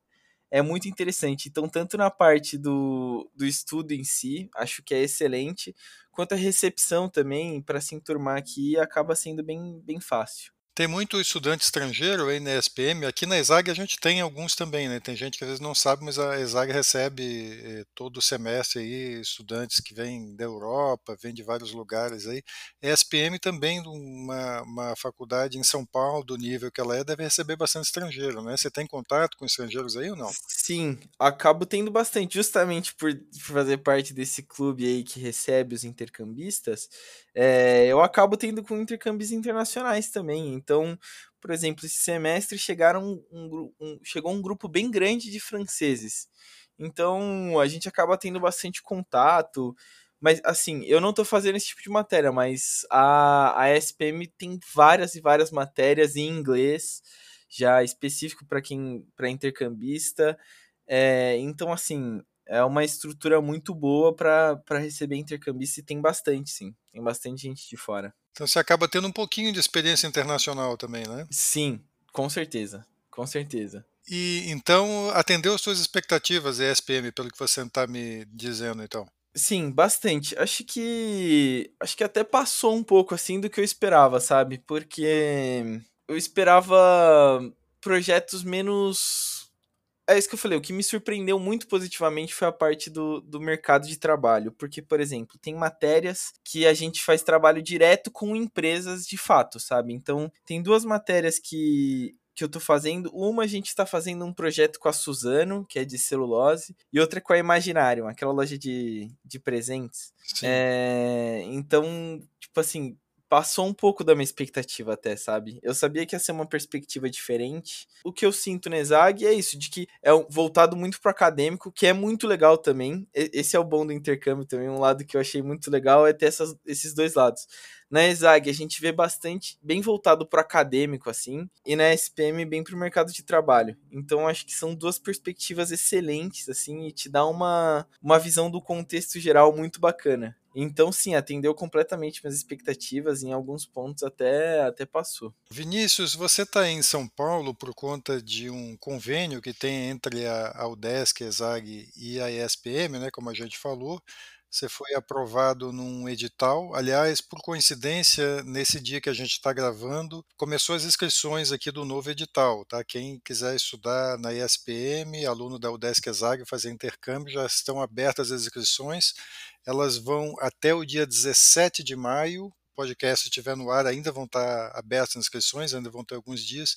é 0.51 0.63
muito 0.63 0.89
interessante. 0.89 1.49
Então, 1.49 1.69
tanto 1.69 1.97
na 1.99 2.11
parte 2.11 2.59
do, 2.59 3.31
do 3.35 3.47
estudo 3.47 3.93
em 3.93 4.05
si, 4.05 4.49
acho 4.57 4.83
que 4.83 4.95
é 4.95 5.03
excelente, 5.03 5.75
quanto 6.13 6.33
a 6.35 6.37
recepção 6.37 7.09
também, 7.09 7.63
para 7.63 7.81
se 7.81 7.95
enturmar 7.95 8.39
aqui, 8.39 8.79
acaba 8.79 9.15
sendo 9.17 9.43
bem, 9.45 9.81
bem 9.85 10.01
fácil. 10.01 10.53
Tem 10.79 10.87
muito 10.87 11.21
estudante 11.21 11.65
estrangeiro 11.65 12.29
aí 12.29 12.39
na 12.39 12.57
ESPM. 12.57 13.05
Aqui 13.05 13.27
na 13.27 13.37
ESAG 13.37 13.69
a 13.69 13.75
gente 13.75 13.99
tem 13.99 14.21
alguns 14.21 14.55
também, 14.55 14.89
né? 14.89 15.01
Tem 15.01 15.17
gente 15.17 15.37
que 15.37 15.43
às 15.43 15.49
vezes 15.49 15.61
não 15.61 15.75
sabe, 15.75 16.05
mas 16.05 16.21
a 16.21 16.41
ESAG 16.41 16.71
recebe 16.71 17.61
eh, 17.65 17.85
todo 17.97 18.23
semestre 18.23 18.79
aí 18.79 19.21
estudantes 19.21 19.81
que 19.81 19.93
vêm 19.93 20.37
da 20.37 20.45
Europa, 20.45 21.17
vêm 21.21 21.35
de 21.35 21.43
vários 21.43 21.73
lugares 21.73 22.29
aí. 22.29 22.45
ESPM 22.81 23.41
também, 23.41 23.81
uma, 23.81 24.63
uma 24.63 24.95
faculdade 24.95 25.59
em 25.59 25.65
São 25.65 25.85
Paulo, 25.85 26.23
do 26.23 26.37
nível 26.37 26.71
que 26.71 26.81
ela 26.81 26.97
é, 26.97 27.03
deve 27.03 27.25
receber 27.25 27.57
bastante 27.57 27.87
estrangeiro, 27.87 28.41
né? 28.41 28.57
Você 28.57 28.71
tem 28.71 28.87
contato 28.87 29.37
com 29.37 29.45
estrangeiros 29.45 29.97
aí 29.97 30.09
ou 30.11 30.17
não? 30.17 30.31
Sim, 30.47 30.97
acabo 31.19 31.67
tendo 31.67 31.91
bastante, 31.91 32.35
justamente 32.35 32.95
por, 32.95 33.13
por 33.13 33.53
fazer 33.53 33.79
parte 33.79 34.15
desse 34.15 34.45
clube 34.45 34.87
aí 34.87 35.03
que 35.03 35.19
recebe 35.19 35.75
os 35.75 35.83
intercambistas, 35.83 36.89
é, 37.35 37.87
eu 37.87 38.01
acabo 38.01 38.37
tendo 38.37 38.63
com 38.63 38.81
intercâmbios 38.81 39.33
internacionais 39.33 40.09
também. 40.11 40.61
Então, 40.69 40.99
por 41.41 41.51
exemplo, 41.51 41.87
esse 41.87 41.97
semestre 41.97 42.59
chegaram 42.59 43.25
um, 43.33 43.73
um, 43.81 43.99
chegou 44.05 44.33
um 44.33 44.43
grupo 44.43 44.69
bem 44.69 44.91
grande 44.91 45.31
de 45.31 45.41
franceses. 45.41 46.29
Então, 46.79 47.59
a 47.59 47.67
gente 47.67 47.89
acaba 47.89 48.19
tendo 48.19 48.39
bastante 48.39 48.83
contato. 48.83 49.75
Mas, 50.21 50.43
assim, 50.45 50.85
eu 50.85 51.01
não 51.01 51.11
estou 51.11 51.25
fazendo 51.25 51.57
esse 51.57 51.69
tipo 51.69 51.83
de 51.83 51.89
matéria, 51.89 52.31
mas 52.31 52.85
a, 52.91 53.63
a 53.63 53.71
SPM 53.71 54.27
tem 54.27 54.61
várias 54.75 55.15
e 55.15 55.21
várias 55.23 55.51
matérias 55.51 56.17
em 56.17 56.29
inglês, 56.29 57.01
já 57.49 57.83
específico 57.83 58.45
para 58.47 58.61
quem 58.61 59.07
para 59.17 59.31
intercambista. 59.31 60.39
É, 60.87 61.37
então, 61.39 61.73
assim, 61.73 62.21
é 62.49 62.65
uma 62.65 62.83
estrutura 62.83 63.41
muito 63.41 63.75
boa 63.75 64.15
para 64.15 64.79
receber 64.79 65.17
intercambista 65.17 65.81
e 65.81 65.83
tem 65.83 66.01
bastante, 66.01 66.51
sim. 66.51 66.75
Tem 66.91 67.03
bastante 67.03 67.43
gente 67.43 67.69
de 67.69 67.77
fora. 67.77 68.13
Então 68.33 68.47
você 68.47 68.59
acaba 68.59 68.89
tendo 68.89 69.07
um 69.07 69.13
pouquinho 69.13 69.53
de 69.53 69.61
experiência 69.61 70.07
internacional 70.07 70.77
também, 70.77 71.07
né? 71.07 71.27
Sim, 71.31 71.81
com 72.13 72.29
certeza. 72.31 72.87
Com 73.11 73.27
certeza. 73.27 73.85
E 74.09 74.45
então 74.49 75.11
atendeu 75.11 75.55
as 75.55 75.61
suas 75.61 75.79
expectativas, 75.79 76.59
ESPM, 76.59 77.13
pelo 77.13 77.31
que 77.31 77.39
você 77.39 77.63
está 77.63 77.87
me 77.87 78.25
dizendo, 78.27 78.83
então? 78.83 79.07
Sim, 79.35 79.71
bastante. 79.71 80.37
Acho 80.39 80.65
que 80.65 81.71
acho 81.79 81.97
que 81.97 82.05
até 82.05 82.25
passou 82.25 82.75
um 82.75 82.83
pouco 82.83 83.15
assim 83.15 83.39
do 83.41 83.51
que 83.51 83.61
eu 83.61 83.65
esperava, 83.65 84.21
sabe? 84.21 84.59
Porque 84.67 85.83
eu 86.09 86.17
esperava 86.17 87.41
projetos 87.81 88.43
menos 88.43 89.38
é 90.09 90.17
isso 90.17 90.29
que 90.29 90.35
eu 90.35 90.39
falei, 90.39 90.57
o 90.57 90.61
que 90.61 90.73
me 90.73 90.83
surpreendeu 90.83 91.39
muito 91.39 91.69
positivamente 91.69 92.35
foi 92.35 92.49
a 92.49 92.53
parte 92.53 92.89
do, 92.89 93.21
do 93.21 93.39
mercado 93.39 93.87
de 93.87 93.99
trabalho. 93.99 94.51
Porque, 94.53 94.81
por 94.81 95.01
exemplo, 95.01 95.39
tem 95.39 95.55
matérias 95.55 96.33
que 96.43 96.67
a 96.67 96.73
gente 96.73 97.05
faz 97.05 97.23
trabalho 97.23 97.63
direto 97.63 98.11
com 98.11 98.35
empresas 98.35 99.07
de 99.07 99.19
fato, 99.19 99.61
sabe? 99.61 99.93
Então, 99.93 100.33
tem 100.47 100.63
duas 100.63 100.83
matérias 100.83 101.39
que, 101.39 102.17
que 102.35 102.43
eu 102.43 102.49
tô 102.49 102.59
fazendo. 102.59 103.11
Uma 103.13 103.43
a 103.43 103.47
gente 103.47 103.67
está 103.67 103.85
fazendo 103.85 104.25
um 104.25 104.33
projeto 104.33 104.79
com 104.79 104.89
a 104.89 104.95
Suzano, 104.95 105.67
que 105.69 105.79
é 105.79 105.85
de 105.85 105.99
celulose, 105.99 106.75
e 106.91 106.99
outra 106.99 107.21
com 107.21 107.35
a 107.35 107.39
Imaginarium, 107.39 108.09
aquela 108.09 108.33
loja 108.33 108.57
de, 108.57 109.11
de 109.23 109.39
presentes. 109.39 110.15
É, 110.43 111.43
então, 111.49 112.23
tipo 112.41 112.59
assim, 112.59 112.97
passou 113.29 113.67
um 113.67 113.75
pouco 113.75 114.03
da 114.03 114.15
minha 114.15 114.25
expectativa 114.25 114.95
até, 114.95 115.17
sabe? 115.17 115.59
Eu 115.63 115.75
sabia 115.75 116.07
que 116.07 116.15
ia 116.15 116.19
ser 116.19 116.33
uma 116.33 116.47
perspectiva 116.47 117.11
diferente. 117.11 117.87
O 118.05 118.13
que 118.13 118.25
eu 118.25 118.33
sinto 118.33 118.71
no 118.71 118.77
ESAG 118.77 119.27
é 119.27 119.33
isso, 119.33 119.59
de 119.59 119.69
que 119.69 119.87
é 120.03 120.11
voltado 120.31 120.77
muito 120.77 121.01
pro 121.01 121.11
acadêmico, 121.11 121.71
que 121.71 121.87
é 121.87 121.93
muito 121.93 122.27
legal 122.27 122.57
também. 122.57 123.07
Esse 123.13 123.57
é 123.57 123.59
o 123.59 123.65
bom 123.65 123.87
do 123.87 123.93
intercâmbio 123.93 124.47
também, 124.47 124.69
um 124.69 124.79
lado 124.79 125.05
que 125.05 125.17
eu 125.17 125.21
achei 125.21 125.43
muito 125.43 125.71
legal 125.71 126.07
é 126.07 126.13
ter 126.13 126.27
essas, 126.27 126.57
esses 126.67 126.95
dois 126.95 127.15
lados. 127.15 127.47
Na 127.91 128.07
ESAG 128.07 128.51
a 128.51 128.55
gente 128.55 128.81
vê 128.81 128.93
bastante 128.93 129.59
bem 129.63 129.81
voltado 129.81 130.27
pro 130.27 130.41
acadêmico 130.41 131.09
assim, 131.09 131.49
e 131.65 131.75
na 131.75 131.93
SPM 131.95 132.45
bem 132.45 132.63
pro 132.63 132.77
mercado 132.77 133.13
de 133.13 133.23
trabalho. 133.23 133.77
Então 133.91 134.29
acho 134.29 134.45
que 134.45 134.55
são 134.55 134.75
duas 134.75 134.99
perspectivas 134.99 135.71
excelentes 135.71 136.49
assim 136.49 136.87
e 136.87 136.93
te 136.93 137.09
dá 137.09 137.25
uma 137.27 137.87
uma 138.03 138.19
visão 138.19 138.51
do 138.51 138.61
contexto 138.61 139.19
geral 139.19 139.55
muito 139.57 139.81
bacana. 139.81 140.37
Então, 140.61 140.91
sim, 140.91 141.15
atendeu 141.15 141.55
completamente 141.55 142.21
minhas 142.21 142.37
expectativas, 142.37 143.23
em 143.23 143.33
alguns 143.33 143.65
pontos 143.65 144.03
até, 144.03 144.63
até 144.63 144.85
passou. 144.85 145.33
Vinícius, 145.49 146.17
você 146.17 146.43
está 146.43 146.69
em 146.69 146.83
São 146.83 147.07
Paulo 147.07 147.55
por 147.55 147.73
conta 147.73 148.21
de 148.21 148.51
um 148.51 148.77
convênio 148.77 149.41
que 149.41 149.53
tem 149.53 149.89
entre 149.89 150.27
a 150.27 150.67
UDESC, 150.67 151.23
a 151.23 151.27
ESAG 151.29 151.89
e 151.97 152.21
a 152.21 152.29
ESPM, 152.29 152.99
né, 152.99 153.09
como 153.13 153.31
a 153.31 153.35
gente 153.35 153.57
falou. 153.57 154.03
Você 154.51 154.67
foi 154.67 154.95
aprovado 154.95 155.73
num 155.73 156.09
edital. 156.09 156.75
Aliás, 156.75 157.21
por 157.21 157.39
coincidência, 157.41 158.43
nesse 158.45 158.81
dia 158.81 159.01
que 159.01 159.11
a 159.11 159.13
gente 159.13 159.33
está 159.33 159.53
gravando, 159.53 160.25
começou 160.39 160.75
as 160.75 160.85
inscrições 160.85 161.53
aqui 161.53 161.71
do 161.71 161.85
novo 161.85 162.11
edital. 162.11 162.65
Tá? 162.65 162.83
Quem 162.83 163.21
quiser 163.21 163.55
estudar 163.55 164.19
na 164.19 164.33
ESPM, 164.33 165.27
aluno 165.27 165.59
da 165.59 165.71
UDESC 165.71 166.09
ESAG, 166.09 166.45
fazer 166.47 166.71
intercâmbio, 166.71 167.33
já 167.33 167.45
estão 167.45 167.83
abertas 167.83 168.33
as 168.33 168.43
inscrições. 168.43 169.13
Elas 169.67 169.99
vão 169.99 170.35
até 170.41 170.73
o 170.73 170.85
dia 170.85 171.07
17 171.07 171.85
de 171.85 171.95
maio. 171.95 172.47
O 172.47 172.53
podcast 172.75 173.27
estiver 173.27 173.55
no 173.55 173.71
ar, 173.71 173.87
ainda 173.87 174.11
vão 174.11 174.25
estar 174.25 174.73
abertas 174.75 175.17
as 175.17 175.25
inscrições, 175.25 175.75
ainda 175.75 175.91
vão 175.91 176.03
ter 176.03 176.15
alguns 176.15 176.41
dias. 176.43 176.75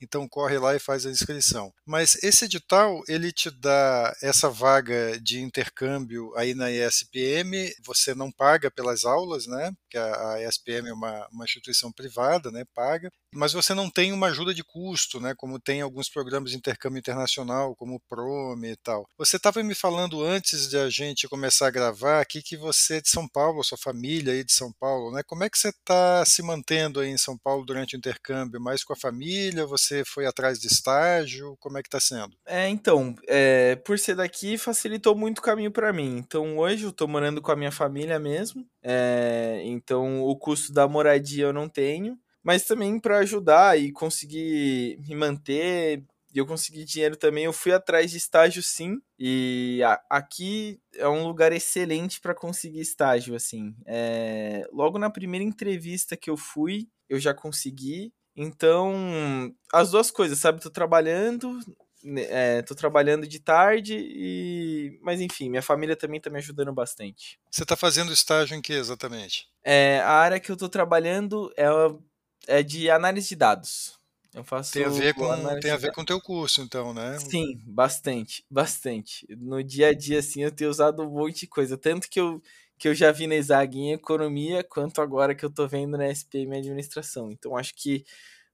Então 0.00 0.28
corre 0.28 0.58
lá 0.58 0.74
e 0.74 0.78
faz 0.78 1.04
a 1.06 1.10
inscrição. 1.10 1.72
Mas 1.84 2.16
esse 2.22 2.44
edital 2.44 3.02
ele 3.08 3.32
te 3.32 3.50
dá 3.50 4.14
essa 4.22 4.48
vaga 4.48 5.18
de 5.20 5.40
intercâmbio 5.40 6.32
aí 6.36 6.54
na 6.54 6.70
ESPM. 6.70 7.72
Você 7.84 8.14
não 8.14 8.30
paga 8.30 8.70
pelas 8.70 9.04
aulas, 9.04 9.46
né? 9.46 9.72
Porque 9.82 9.98
a 9.98 10.42
ESPM 10.42 10.88
é 10.88 10.92
uma, 10.92 11.28
uma 11.32 11.44
instituição 11.44 11.90
privada, 11.92 12.50
né? 12.50 12.64
Paga. 12.74 13.10
Mas 13.32 13.52
você 13.52 13.74
não 13.74 13.90
tem 13.90 14.12
uma 14.12 14.28
ajuda 14.28 14.54
de 14.54 14.64
custo, 14.64 15.20
né, 15.20 15.34
como 15.36 15.60
tem 15.60 15.80
alguns 15.80 16.08
programas 16.08 16.50
de 16.50 16.56
intercâmbio 16.56 16.98
internacional, 16.98 17.74
como 17.76 17.96
o 17.96 18.00
Prome 18.08 18.72
e 18.72 18.76
tal. 18.76 19.06
Você 19.18 19.36
estava 19.36 19.62
me 19.62 19.74
falando 19.74 20.22
antes 20.22 20.68
de 20.68 20.76
a 20.76 20.88
gente 20.88 21.28
começar 21.28 21.68
a 21.68 21.70
gravar 21.70 22.20
aqui 22.20 22.42
que 22.42 22.56
você 22.56 22.96
é 22.96 23.00
de 23.00 23.08
São 23.08 23.28
Paulo, 23.28 23.64
sua 23.64 23.78
família 23.78 24.32
aí 24.32 24.44
de 24.44 24.52
São 24.52 24.72
Paulo, 24.78 25.12
né? 25.12 25.22
Como 25.26 25.44
é 25.44 25.50
que 25.50 25.58
você 25.58 25.68
está 25.68 26.24
se 26.24 26.42
mantendo 26.42 27.00
aí 27.00 27.08
em 27.08 27.18
São 27.18 27.36
Paulo 27.36 27.64
durante 27.64 27.94
o 27.94 27.98
intercâmbio? 27.98 28.60
Mais 28.60 28.82
com 28.82 28.92
a 28.92 28.96
família? 28.96 29.66
Você 29.66 30.04
foi 30.04 30.26
atrás 30.26 30.58
de 30.58 30.66
estágio? 30.66 31.56
Como 31.60 31.78
é 31.78 31.82
que 31.82 31.88
está 31.88 32.00
sendo? 32.00 32.36
É, 32.46 32.68
então, 32.68 33.14
é, 33.26 33.76
por 33.76 33.98
ser 33.98 34.16
daqui 34.16 34.56
facilitou 34.58 35.14
muito 35.14 35.38
o 35.38 35.42
caminho 35.42 35.70
para 35.70 35.92
mim. 35.92 36.16
Então 36.18 36.58
hoje 36.58 36.84
eu 36.84 36.90
estou 36.90 37.08
morando 37.08 37.40
com 37.42 37.52
a 37.52 37.56
minha 37.56 37.72
família 37.72 38.18
mesmo. 38.18 38.66
É, 38.82 39.60
então 39.64 40.22
o 40.22 40.36
custo 40.36 40.72
da 40.72 40.88
moradia 40.88 41.44
eu 41.44 41.52
não 41.52 41.68
tenho 41.68 42.18
mas 42.48 42.64
também 42.64 42.98
para 42.98 43.18
ajudar 43.18 43.78
e 43.78 43.92
conseguir 43.92 44.98
me 45.06 45.14
manter 45.14 46.02
e 46.34 46.38
eu 46.38 46.46
consegui 46.46 46.82
dinheiro 46.82 47.14
também. 47.14 47.44
Eu 47.44 47.52
fui 47.52 47.74
atrás 47.74 48.10
de 48.10 48.16
estágio 48.16 48.62
sim, 48.62 49.02
e 49.18 49.82
a, 49.84 50.00
aqui 50.08 50.80
é 50.94 51.06
um 51.06 51.26
lugar 51.26 51.52
excelente 51.52 52.18
para 52.18 52.34
conseguir 52.34 52.80
estágio. 52.80 53.34
Assim, 53.34 53.74
é, 53.84 54.66
logo 54.72 54.98
na 54.98 55.10
primeira 55.10 55.44
entrevista 55.44 56.16
que 56.16 56.30
eu 56.30 56.38
fui, 56.38 56.88
eu 57.06 57.20
já 57.20 57.34
consegui. 57.34 58.14
Então, 58.34 59.54
as 59.70 59.90
duas 59.90 60.10
coisas, 60.10 60.38
sabe? 60.38 60.62
Tô 60.62 60.70
trabalhando, 60.70 61.60
né, 62.02 62.22
é, 62.30 62.62
tô 62.62 62.74
trabalhando 62.74 63.26
de 63.26 63.40
tarde 63.40 63.94
e. 63.94 64.98
Mas 65.02 65.20
enfim, 65.20 65.50
minha 65.50 65.60
família 65.60 65.94
também 65.94 66.18
tá 66.18 66.30
me 66.30 66.38
ajudando 66.38 66.72
bastante. 66.72 67.38
Você 67.50 67.66
tá 67.66 67.76
fazendo 67.76 68.10
estágio 68.10 68.56
em 68.56 68.62
que 68.62 68.72
exatamente? 68.72 69.46
É, 69.62 70.00
a 70.00 70.12
área 70.12 70.40
que 70.40 70.50
eu 70.50 70.56
tô 70.56 70.66
trabalhando 70.66 71.52
é 71.54 71.68
é 72.48 72.62
de 72.62 72.90
análise 72.90 73.28
de 73.28 73.36
dados. 73.36 73.98
Eu 74.34 74.44
faço 74.44 74.72
tem 74.72 74.84
a 74.84 74.88
ver 74.88 75.14
com 75.14 75.28
tem 75.60 75.70
a 75.70 75.76
ver 75.76 75.92
com 75.92 76.04
teu 76.04 76.20
curso, 76.20 76.60
então, 76.60 76.92
né? 76.92 77.18
Sim, 77.18 77.60
bastante, 77.64 78.44
bastante. 78.50 79.26
No 79.30 79.62
dia 79.62 79.88
a 79.88 79.94
dia, 79.94 80.18
assim, 80.18 80.42
eu 80.42 80.50
tenho 80.50 80.70
usado 80.70 81.02
um 81.02 81.10
monte 81.10 81.40
de 81.40 81.46
coisa, 81.46 81.78
tanto 81.78 82.08
que 82.08 82.20
eu 82.20 82.42
que 82.78 82.86
eu 82.86 82.94
já 82.94 83.10
vi 83.10 83.26
na 83.26 83.34
Exag 83.34 83.76
em 83.76 83.92
economia, 83.92 84.62
quanto 84.62 85.02
agora 85.02 85.34
que 85.34 85.44
eu 85.44 85.50
tô 85.50 85.66
vendo 85.66 85.98
na 85.98 86.06
SPM 86.08 86.56
administração. 86.56 87.30
Então, 87.32 87.56
acho 87.56 87.74
que 87.74 88.04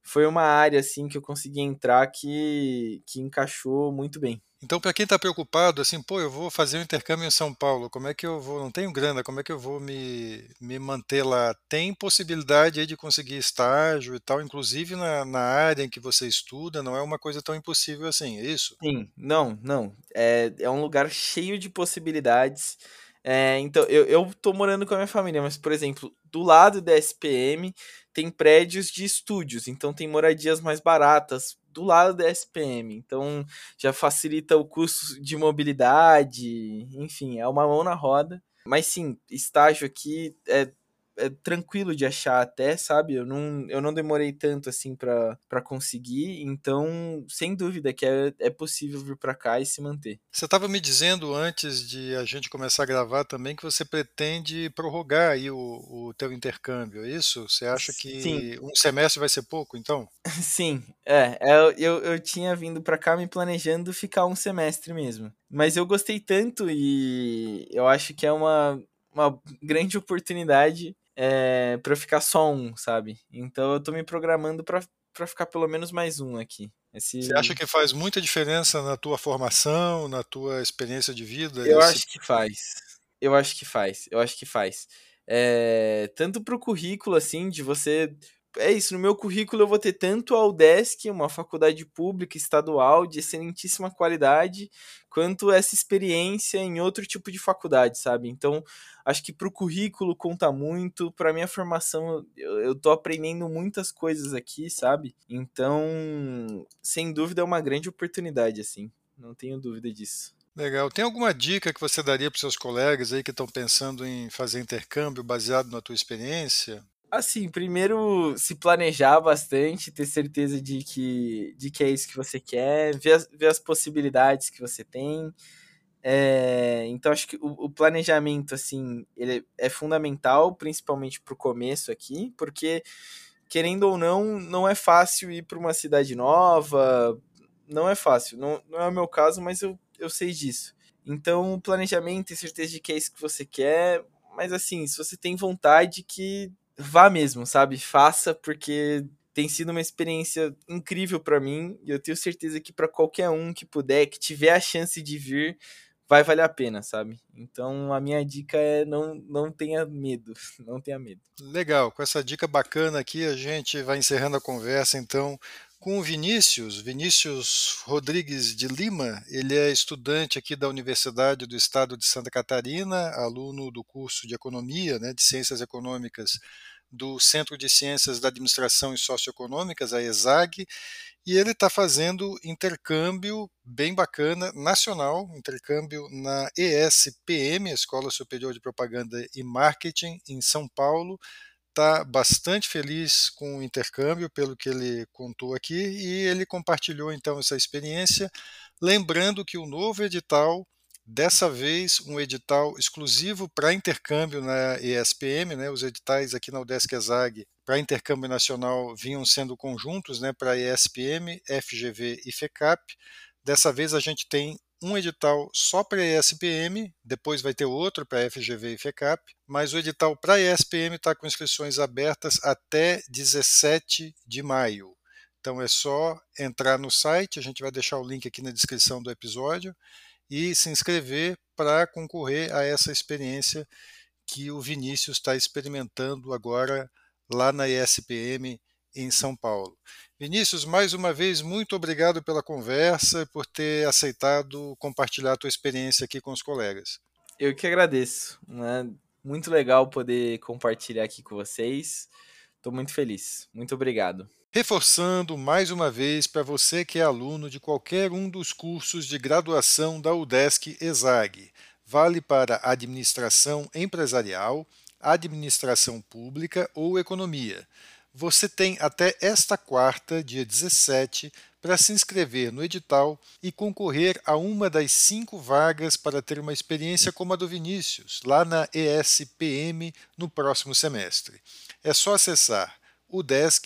foi 0.04 0.26
uma 0.26 0.42
área 0.42 0.80
assim 0.80 1.08
que 1.08 1.16
eu 1.16 1.22
consegui 1.22 1.60
entrar 1.60 2.06
que 2.08 3.02
que 3.06 3.20
encaixou 3.20 3.92
muito 3.92 4.20
bem. 4.20 4.42
Então, 4.64 4.80
para 4.80 4.94
quem 4.94 5.04
está 5.04 5.18
preocupado, 5.18 5.82
assim, 5.82 6.00
pô, 6.02 6.18
eu 6.18 6.30
vou 6.30 6.50
fazer 6.50 6.78
um 6.78 6.82
intercâmbio 6.82 7.26
em 7.26 7.30
São 7.30 7.52
Paulo, 7.52 7.90
como 7.90 8.08
é 8.08 8.14
que 8.14 8.24
eu 8.24 8.40
vou? 8.40 8.58
Não 8.60 8.70
tenho 8.70 8.90
grana, 8.90 9.22
como 9.22 9.38
é 9.38 9.42
que 9.42 9.52
eu 9.52 9.58
vou 9.58 9.78
me, 9.78 10.42
me 10.58 10.78
manter 10.78 11.22
lá? 11.22 11.54
Tem 11.68 11.92
possibilidade 11.92 12.80
aí 12.80 12.86
de 12.86 12.96
conseguir 12.96 13.36
estágio 13.36 14.14
e 14.14 14.20
tal, 14.20 14.40
inclusive 14.40 14.96
na, 14.96 15.22
na 15.26 15.40
área 15.40 15.82
em 15.82 15.88
que 15.88 16.00
você 16.00 16.26
estuda, 16.26 16.82
não 16.82 16.96
é 16.96 17.02
uma 17.02 17.18
coisa 17.18 17.42
tão 17.42 17.54
impossível 17.54 18.08
assim, 18.08 18.38
é 18.38 18.46
isso? 18.46 18.74
Sim, 18.82 19.06
não, 19.14 19.58
não. 19.62 19.92
É, 20.14 20.50
é 20.58 20.70
um 20.70 20.80
lugar 20.80 21.10
cheio 21.10 21.58
de 21.58 21.68
possibilidades. 21.68 22.78
É, 23.22 23.58
então, 23.58 23.84
eu, 23.84 24.06
eu 24.06 24.30
tô 24.40 24.54
morando 24.54 24.86
com 24.86 24.94
a 24.94 24.98
minha 24.98 25.06
família, 25.06 25.42
mas, 25.42 25.58
por 25.58 25.72
exemplo, 25.72 26.10
do 26.24 26.42
lado 26.42 26.80
da 26.80 26.96
SPM 26.96 27.74
tem 28.14 28.30
prédios 28.30 28.86
de 28.86 29.04
estúdios, 29.04 29.66
então 29.66 29.92
tem 29.92 30.08
moradias 30.08 30.60
mais 30.60 30.80
baratas 30.80 31.58
do 31.68 31.82
lado 31.82 32.16
da 32.16 32.30
SPM. 32.30 32.94
Então 32.94 33.44
já 33.76 33.92
facilita 33.92 34.56
o 34.56 34.64
custo 34.64 35.20
de 35.20 35.36
mobilidade, 35.36 36.88
enfim, 36.92 37.40
é 37.40 37.48
uma 37.48 37.66
mão 37.66 37.82
na 37.82 37.94
roda. 37.94 38.42
Mas 38.66 38.86
sim, 38.86 39.18
estágio 39.28 39.86
aqui 39.86 40.34
é 40.48 40.72
é 41.16 41.30
tranquilo 41.30 41.94
de 41.94 42.04
achar 42.04 42.40
até, 42.40 42.76
sabe? 42.76 43.14
Eu 43.14 43.24
não, 43.24 43.66
eu 43.68 43.80
não 43.80 43.92
demorei 43.92 44.32
tanto 44.32 44.68
assim 44.68 44.94
para 44.96 45.62
conseguir, 45.62 46.42
então 46.42 47.24
sem 47.28 47.54
dúvida 47.54 47.92
que 47.92 48.04
é, 48.04 48.32
é 48.40 48.50
possível 48.50 49.00
vir 49.00 49.16
para 49.16 49.34
cá 49.34 49.60
e 49.60 49.66
se 49.66 49.80
manter. 49.80 50.20
Você 50.32 50.44
estava 50.44 50.68
me 50.68 50.80
dizendo 50.80 51.34
antes 51.34 51.88
de 51.88 52.14
a 52.16 52.24
gente 52.24 52.50
começar 52.50 52.82
a 52.82 52.86
gravar 52.86 53.24
também 53.24 53.54
que 53.54 53.62
você 53.62 53.84
pretende 53.84 54.70
prorrogar 54.70 55.32
aí 55.32 55.50
o, 55.50 55.56
o 55.56 56.14
teu 56.14 56.32
intercâmbio, 56.32 57.04
é 57.04 57.10
isso? 57.10 57.48
Você 57.48 57.66
acha 57.66 57.92
que 57.92 58.20
Sim. 58.20 58.58
um 58.60 58.74
semestre 58.74 59.20
vai 59.20 59.28
ser 59.28 59.42
pouco, 59.42 59.76
então? 59.76 60.08
Sim, 60.42 60.82
é. 61.06 61.38
é 61.40 61.74
eu, 61.78 62.02
eu 62.02 62.18
tinha 62.18 62.54
vindo 62.56 62.82
para 62.82 62.98
cá 62.98 63.16
me 63.16 63.26
planejando 63.26 63.92
ficar 63.92 64.26
um 64.26 64.36
semestre 64.36 64.92
mesmo. 64.92 65.32
Mas 65.50 65.76
eu 65.76 65.86
gostei 65.86 66.18
tanto 66.18 66.68
e 66.68 67.68
eu 67.70 67.86
acho 67.86 68.14
que 68.14 68.26
é 68.26 68.32
uma, 68.32 68.80
uma 69.12 69.40
grande 69.62 69.96
oportunidade 69.96 70.96
é, 71.16 71.78
para 71.82 71.92
eu 71.92 71.96
ficar 71.96 72.20
só 72.20 72.52
um, 72.52 72.76
sabe? 72.76 73.18
Então 73.32 73.74
eu 73.74 73.80
tô 73.80 73.92
me 73.92 74.02
programando 74.02 74.64
para 74.64 74.80
para 75.14 75.28
ficar 75.28 75.46
pelo 75.46 75.68
menos 75.68 75.92
mais 75.92 76.18
um 76.18 76.36
aqui. 76.36 76.70
Esse... 76.92 77.22
Você 77.22 77.34
acha 77.36 77.54
que 77.54 77.66
faz 77.66 77.92
muita 77.92 78.20
diferença 78.20 78.82
na 78.82 78.96
tua 78.96 79.16
formação, 79.16 80.08
na 80.08 80.24
tua 80.24 80.60
experiência 80.60 81.14
de 81.14 81.24
vida? 81.24 81.60
Eu 81.60 81.78
esse... 81.78 81.88
acho 81.92 82.06
que 82.08 82.18
faz. 82.18 82.58
Eu 83.20 83.34
acho 83.34 83.56
que 83.56 83.64
faz. 83.64 84.08
Eu 84.10 84.18
acho 84.18 84.36
que 84.36 84.44
faz. 84.44 84.88
É... 85.26 86.10
Tanto 86.16 86.42
pro 86.42 86.58
currículo, 86.58 87.14
assim, 87.14 87.48
de 87.48 87.62
você 87.62 88.12
é 88.56 88.72
isso, 88.72 88.94
no 88.94 89.00
meu 89.00 89.14
currículo 89.14 89.62
eu 89.62 89.66
vou 89.66 89.78
ter 89.78 89.92
tanto 89.92 90.34
a 90.34 90.46
UDESC, 90.46 91.10
uma 91.10 91.28
faculdade 91.28 91.84
pública 91.84 92.36
estadual 92.36 93.06
de 93.06 93.18
excelentíssima 93.18 93.90
qualidade, 93.90 94.70
quanto 95.08 95.50
essa 95.50 95.74
experiência 95.74 96.58
em 96.58 96.80
outro 96.80 97.06
tipo 97.06 97.30
de 97.30 97.38
faculdade, 97.38 97.98
sabe? 97.98 98.28
Então, 98.28 98.64
acho 99.04 99.22
que 99.22 99.32
para 99.32 99.48
o 99.48 99.52
currículo 99.52 100.16
conta 100.16 100.50
muito, 100.50 101.12
para 101.12 101.32
minha 101.32 101.48
formação 101.48 102.26
eu, 102.36 102.74
tô 102.74 102.90
aprendendo 102.90 103.48
muitas 103.48 103.92
coisas 103.92 104.34
aqui, 104.34 104.68
sabe? 104.70 105.14
Então, 105.28 106.66
sem 106.82 107.12
dúvida 107.12 107.42
é 107.42 107.44
uma 107.44 107.60
grande 107.60 107.88
oportunidade, 107.88 108.60
assim, 108.60 108.90
não 109.16 109.34
tenho 109.34 109.60
dúvida 109.60 109.92
disso. 109.92 110.34
Legal. 110.56 110.88
Tem 110.88 111.04
alguma 111.04 111.34
dica 111.34 111.72
que 111.72 111.80
você 111.80 112.02
daria 112.02 112.30
para 112.30 112.38
seus 112.38 112.56
colegas 112.56 113.12
aí 113.12 113.24
que 113.24 113.32
estão 113.32 113.46
pensando 113.46 114.06
em 114.06 114.30
fazer 114.30 114.60
intercâmbio 114.60 115.24
baseado 115.24 115.68
na 115.68 115.80
tua 115.80 115.96
experiência? 115.96 116.84
Assim, 117.14 117.48
primeiro 117.48 118.36
se 118.36 118.56
planejar 118.56 119.20
bastante, 119.20 119.92
ter 119.92 120.04
certeza 120.04 120.60
de 120.60 120.82
que, 120.82 121.54
de 121.56 121.70
que 121.70 121.84
é 121.84 121.88
isso 121.88 122.08
que 122.08 122.16
você 122.16 122.40
quer, 122.40 122.98
ver 122.98 123.12
as, 123.12 123.28
ver 123.32 123.46
as 123.46 123.60
possibilidades 123.60 124.50
que 124.50 124.60
você 124.60 124.82
tem. 124.82 125.32
É, 126.02 126.84
então, 126.88 127.12
acho 127.12 127.28
que 127.28 127.36
o, 127.36 127.66
o, 127.66 127.70
planejamento, 127.70 128.52
assim, 128.52 129.06
ele 129.16 129.46
é 129.56 129.68
fundamental, 129.68 130.56
principalmente 130.56 131.20
para 131.20 131.34
o 131.34 131.36
começo 131.36 131.92
aqui, 131.92 132.34
porque, 132.36 132.82
querendo 133.48 133.84
ou 133.84 133.96
não, 133.96 134.40
não 134.40 134.68
é 134.68 134.74
fácil 134.74 135.30
ir 135.30 135.42
para 135.42 135.58
uma 135.58 135.72
cidade 135.72 136.16
nova, 136.16 137.16
não 137.68 137.88
é 137.88 137.94
fácil. 137.94 138.36
Não, 138.38 138.60
não 138.68 138.80
é 138.80 138.88
o 138.88 138.92
meu 138.92 139.06
caso, 139.06 139.40
mas 139.40 139.62
eu, 139.62 139.78
eu 140.00 140.10
sei 140.10 140.32
disso. 140.32 140.74
Então, 141.06 141.60
planejamento, 141.60 142.26
ter 142.26 142.36
certeza 142.36 142.72
de 142.72 142.80
que 142.80 142.92
é 142.92 142.96
isso 142.96 143.12
que 143.12 143.20
você 143.20 143.44
quer, 143.44 144.04
mas 144.36 144.52
assim, 144.52 144.84
se 144.88 144.98
você 144.98 145.16
tem 145.16 145.36
vontade 145.36 146.02
que 146.02 146.52
vá 146.78 147.08
mesmo, 147.10 147.46
sabe? 147.46 147.78
Faça 147.78 148.34
porque 148.34 149.04
tem 149.32 149.48
sido 149.48 149.70
uma 149.70 149.80
experiência 149.80 150.54
incrível 150.68 151.18
para 151.18 151.40
mim 151.40 151.78
e 151.82 151.90
eu 151.90 151.98
tenho 151.98 152.16
certeza 152.16 152.60
que 152.60 152.72
para 152.72 152.88
qualquer 152.88 153.28
um 153.30 153.52
que 153.52 153.66
puder, 153.66 154.06
que 154.06 154.18
tiver 154.18 154.50
a 154.50 154.60
chance 154.60 155.02
de 155.02 155.18
vir, 155.18 155.58
vai 156.08 156.22
valer 156.22 156.42
a 156.42 156.48
pena, 156.48 156.82
sabe? 156.82 157.18
Então 157.34 157.92
a 157.92 158.00
minha 158.00 158.24
dica 158.24 158.56
é 158.56 158.84
não, 158.84 159.14
não 159.14 159.50
tenha 159.50 159.84
medo, 159.86 160.32
não 160.64 160.80
tenha 160.80 160.98
medo. 160.98 161.20
Legal, 161.40 161.90
com 161.90 162.02
essa 162.02 162.22
dica 162.22 162.46
bacana 162.46 163.00
aqui 163.00 163.24
a 163.24 163.34
gente 163.34 163.82
vai 163.82 163.98
encerrando 163.98 164.36
a 164.36 164.40
conversa 164.40 164.98
então 164.98 165.38
com 165.84 165.98
o 165.98 166.02
Vinícius, 166.02 166.80
Vinícius 166.80 167.82
Rodrigues 167.84 168.56
de 168.56 168.66
Lima, 168.66 169.22
ele 169.28 169.54
é 169.54 169.70
estudante 169.70 170.38
aqui 170.38 170.56
da 170.56 170.66
Universidade 170.66 171.46
do 171.46 171.54
Estado 171.54 171.94
de 171.94 172.06
Santa 172.06 172.30
Catarina, 172.30 173.10
aluno 173.10 173.70
do 173.70 173.84
curso 173.84 174.26
de 174.26 174.34
Economia, 174.34 174.98
né, 174.98 175.12
de 175.12 175.22
Ciências 175.22 175.60
Econômicas 175.60 176.38
do 176.90 177.20
Centro 177.20 177.58
de 177.58 177.68
Ciências 177.68 178.18
da 178.18 178.28
Administração 178.28 178.94
e 178.94 178.98
Socioeconômicas, 178.98 179.92
a 179.92 180.00
ESAG, 180.00 180.66
e 181.26 181.36
ele 181.36 181.50
está 181.50 181.68
fazendo 181.68 182.34
intercâmbio 182.42 183.50
bem 183.62 183.94
bacana, 183.94 184.50
nacional, 184.54 185.30
intercâmbio 185.36 186.08
na 186.10 186.48
ESPM, 186.56 187.70
Escola 187.70 188.10
Superior 188.10 188.54
de 188.54 188.60
Propaganda 188.60 189.22
e 189.34 189.42
Marketing, 189.42 190.18
em 190.26 190.40
São 190.40 190.66
Paulo, 190.66 191.20
está 191.74 192.04
bastante 192.04 192.68
feliz 192.68 193.28
com 193.30 193.58
o 193.58 193.62
intercâmbio, 193.62 194.30
pelo 194.30 194.56
que 194.56 194.68
ele 194.68 195.04
contou 195.12 195.54
aqui, 195.54 195.74
e 195.74 196.26
ele 196.28 196.46
compartilhou 196.46 197.12
então 197.12 197.38
essa 197.40 197.56
experiência, 197.56 198.30
lembrando 198.80 199.44
que 199.44 199.58
o 199.58 199.66
novo 199.66 200.04
edital, 200.04 200.66
dessa 201.04 201.50
vez 201.50 202.00
um 202.06 202.20
edital 202.20 202.78
exclusivo 202.78 203.48
para 203.48 203.74
intercâmbio 203.74 204.40
na 204.40 204.78
ESPM, 204.80 205.56
né, 205.56 205.68
os 205.68 205.82
editais 205.82 206.32
aqui 206.32 206.50
na 206.52 206.60
UDESC 206.60 206.94
ESAG 206.94 207.44
para 207.66 207.78
intercâmbio 207.78 208.28
nacional 208.28 208.94
vinham 208.94 209.24
sendo 209.24 209.56
conjuntos 209.56 210.20
né, 210.20 210.32
para 210.32 210.56
ESPM, 210.56 211.42
FGV 211.46 212.20
e 212.24 212.32
FECAP. 212.32 212.80
Dessa 213.42 213.72
vez 213.72 213.92
a 213.94 214.00
gente 214.00 214.26
tem 214.28 214.58
um 214.84 214.98
edital 214.98 215.48
só 215.52 215.82
para 215.82 216.00
a 216.02 216.18
ESPM, 216.18 216.94
depois 217.02 217.40
vai 217.40 217.54
ter 217.54 217.64
outro 217.64 218.04
para 218.04 218.24
a 218.24 218.30
FGV 218.30 218.74
e 218.74 218.78
FECAP, 218.78 219.22
mas 219.46 219.72
o 219.72 219.78
edital 219.78 220.14
para 220.14 220.34
a 220.34 220.40
ESPM 220.40 220.96
está 220.96 221.14
com 221.14 221.26
inscrições 221.26 221.78
abertas 221.78 222.38
até 222.44 223.02
17 223.08 224.14
de 224.26 224.42
maio. 224.42 224.94
Então 225.40 225.60
é 225.60 225.68
só 225.68 226.20
entrar 226.38 226.78
no 226.78 226.90
site, 226.90 227.38
a 227.38 227.42
gente 227.42 227.62
vai 227.62 227.70
deixar 227.70 227.98
o 227.98 228.06
link 228.06 228.28
aqui 228.28 228.42
na 228.42 228.50
descrição 228.50 229.02
do 229.02 229.10
episódio, 229.10 229.74
e 230.30 230.54
se 230.54 230.68
inscrever 230.68 231.38
para 231.56 231.86
concorrer 231.86 232.54
a 232.54 232.62
essa 232.62 232.92
experiência 232.92 233.66
que 234.26 234.50
o 234.50 234.60
Vinícius 234.60 235.16
está 235.16 235.34
experimentando 235.34 236.32
agora 236.34 236.90
lá 237.32 237.52
na 237.52 237.68
ESPM 237.68 238.60
em 238.94 239.10
São 239.10 239.36
Paulo. 239.36 239.76
Vinícius, 240.18 240.64
mais 240.64 240.92
uma 240.94 241.12
vez, 241.12 241.42
muito 241.42 241.74
obrigado 241.74 242.22
pela 242.22 242.42
conversa 242.42 243.22
e 243.22 243.26
por 243.26 243.44
ter 243.44 243.86
aceitado 243.86 244.76
compartilhar 244.78 245.32
a 245.32 245.36
tua 245.36 245.48
experiência 245.48 246.04
aqui 246.04 246.20
com 246.20 246.32
os 246.32 246.42
colegas. 246.42 247.00
Eu 247.38 247.54
que 247.54 247.66
agradeço. 247.66 248.38
Né? 248.46 248.88
Muito 249.24 249.50
legal 249.50 249.90
poder 249.90 250.38
compartilhar 250.38 251.04
aqui 251.04 251.22
com 251.22 251.34
vocês. 251.34 252.08
Estou 252.56 252.72
muito 252.72 252.94
feliz. 252.94 253.48
Muito 253.52 253.74
obrigado. 253.74 254.28
Reforçando 254.50 255.36
mais 255.36 255.72
uma 255.72 255.90
vez 255.90 256.28
para 256.28 256.44
você 256.44 256.84
que 256.84 257.00
é 257.00 257.02
aluno 257.02 257.50
de 257.50 257.58
qualquer 257.58 258.12
um 258.12 258.30
dos 258.30 258.52
cursos 258.52 259.04
de 259.06 259.18
graduação 259.18 260.00
da 260.00 260.14
UDESC 260.14 260.78
ESAG, 260.80 261.50
vale 261.84 262.20
para 262.20 262.60
administração 262.62 263.68
empresarial, 263.74 264.64
administração 265.00 266.00
pública 266.00 266.70
ou 266.72 266.98
economia. 266.98 267.66
Você 268.16 268.48
tem 268.48 268.78
até 268.80 269.16
esta 269.20 269.58
quarta, 269.58 270.22
dia 270.22 270.44
17, 270.44 271.32
para 271.60 271.76
se 271.76 271.92
inscrever 271.92 272.52
no 272.52 272.62
edital 272.62 273.20
e 273.42 273.50
concorrer 273.50 274.20
a 274.24 274.36
uma 274.36 274.70
das 274.70 274.92
cinco 274.92 275.36
vagas 275.36 275.96
para 275.96 276.22
ter 276.22 276.38
uma 276.38 276.52
experiência 276.52 277.10
como 277.10 277.32
a 277.32 277.36
do 277.36 277.48
Vinícius, 277.48 278.20
lá 278.24 278.44
na 278.44 278.68
ESPM 278.72 279.92
no 280.16 280.28
próximo 280.28 280.76
semestre. 280.76 281.40
É 281.82 281.92
só 281.92 282.14
acessar 282.14 282.78
udesc.br 283.08 283.64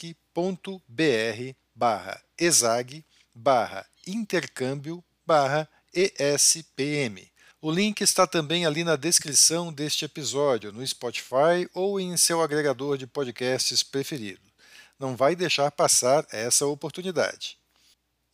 barra 1.75 2.23
exag 2.39 3.05
barra 3.35 3.87
intercâmbio 4.07 5.05
barra 5.27 5.69
ESPM. 5.93 7.31
O 7.61 7.73
link 7.73 8.03
está 8.03 8.25
também 8.25 8.65
ali 8.65 8.85
na 8.85 8.95
descrição 8.95 9.73
deste 9.73 10.05
episódio, 10.05 10.71
no 10.71 10.87
Spotify 10.87 11.69
ou 11.75 11.99
em 11.99 12.17
seu 12.17 12.41
agregador 12.41 12.97
de 12.97 13.05
podcasts 13.05 13.83
preferido. 13.83 14.49
Não 14.97 15.17
vai 15.17 15.35
deixar 15.35 15.69
passar 15.73 16.25
essa 16.31 16.67
oportunidade. 16.67 17.59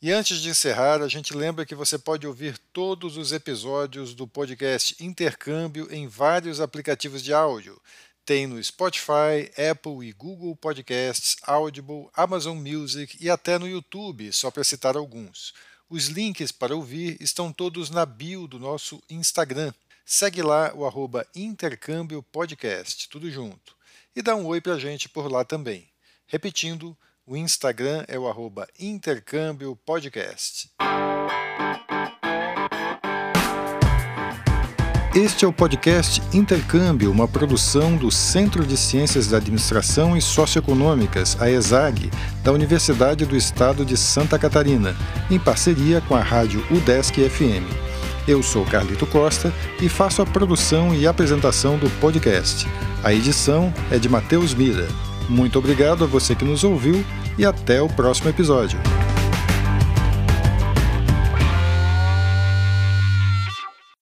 E 0.03 0.13
antes 0.13 0.43
de 0.43 0.51
encerrar, 0.51 1.01
a 1.01 1.09
gente 1.09 1.35
lembra 1.35 1.65
que 1.65 1.75
você 1.75 1.97
pode 1.97 2.27
ouvir 2.27 2.59
todos 2.71 3.17
os 3.17 3.33
episódios 3.33 4.13
do 4.15 4.29
podcast 4.29 4.95
Intercâmbio 5.03 5.89
em 5.91 6.07
vários 6.07 6.61
aplicativos 6.61 7.23
de 7.23 7.33
áudio. 7.33 7.81
Tem 8.27 8.47
no 8.47 8.63
Spotify, 8.63 9.51
Apple 9.71 10.07
e 10.07 10.13
Google 10.13 10.55
Podcasts, 10.55 11.39
Audible, 11.45 12.11
Amazon 12.13 12.59
Music 12.59 13.17
e 13.19 13.31
até 13.31 13.59
no 13.59 13.67
YouTube, 13.67 14.31
só 14.35 14.51
para 14.51 14.63
citar 14.65 14.99
alguns. 14.99 15.55
Os 15.89 16.07
links 16.07 16.51
para 16.51 16.75
ouvir 16.75 17.17
estão 17.21 17.53
todos 17.53 17.91
na 17.91 18.07
bio 18.07 18.47
do 18.49 18.59
nosso 18.59 19.03
Instagram. 19.09 19.73
Segue 20.05 20.43
lá 20.43 20.73
o 20.75 20.87
arroba 20.87 21.27
Intercâmbio 21.35 22.23
Podcast, 22.23 23.09
tudo 23.09 23.31
junto. 23.31 23.77
E 24.17 24.23
dá 24.23 24.35
um 24.35 24.47
oi 24.47 24.61
para 24.61 24.75
a 24.75 24.79
gente 24.79 25.09
por 25.09 25.31
lá 25.31 25.45
também. 25.45 25.89
Repetindo, 26.27 26.97
o 27.27 27.37
Instagram 27.37 28.05
é 28.09 28.19
o 28.19 28.29
arroba 28.29 28.69
Intercâmbio 28.79 29.77
Podcast. 29.77 30.71
Este 35.15 35.45
é 35.45 35.49
o 35.49 35.53
podcast 35.53 36.21
Intercâmbio, 36.37 37.09
uma 37.09 37.29
produção 37.29 37.97
do 37.97 38.11
Centro 38.11 38.67
de 38.67 38.77
Ciências 38.77 39.29
da 39.29 39.37
Administração 39.37 40.17
e 40.17 40.21
Socioeconômicas, 40.21 41.41
a 41.41 41.49
ESAG, 41.49 42.11
da 42.43 42.51
Universidade 42.51 43.25
do 43.25 43.37
Estado 43.37 43.85
de 43.85 43.97
Santa 43.97 44.37
Catarina, 44.41 44.97
em 45.31 45.39
parceria 45.39 46.01
com 46.01 46.17
a 46.17 46.21
rádio 46.21 46.67
UDESC 46.69 47.31
FM. 47.31 47.63
Eu 48.27 48.43
sou 48.43 48.65
Carlito 48.65 49.07
Costa 49.07 49.53
e 49.81 49.89
faço 49.89 50.21
a 50.21 50.27
produção 50.27 50.93
e 50.93 51.07
apresentação 51.07 51.79
do 51.79 51.89
podcast. 52.01 52.67
A 53.05 53.15
edição 53.15 53.73
é 53.93 54.01
de 54.01 54.09
Matheus 54.09 54.53
Mira. 54.53 54.89
Muito 55.29 55.61
obrigado 55.61 56.03
a 56.03 56.09
você 56.09 56.35
que 56.35 56.45
nos 56.45 56.65
ouviu 56.65 57.05
e 57.39 57.47
até 57.47 57.81
o 57.81 57.89
próximo 57.89 58.31
episódio. 58.31 58.81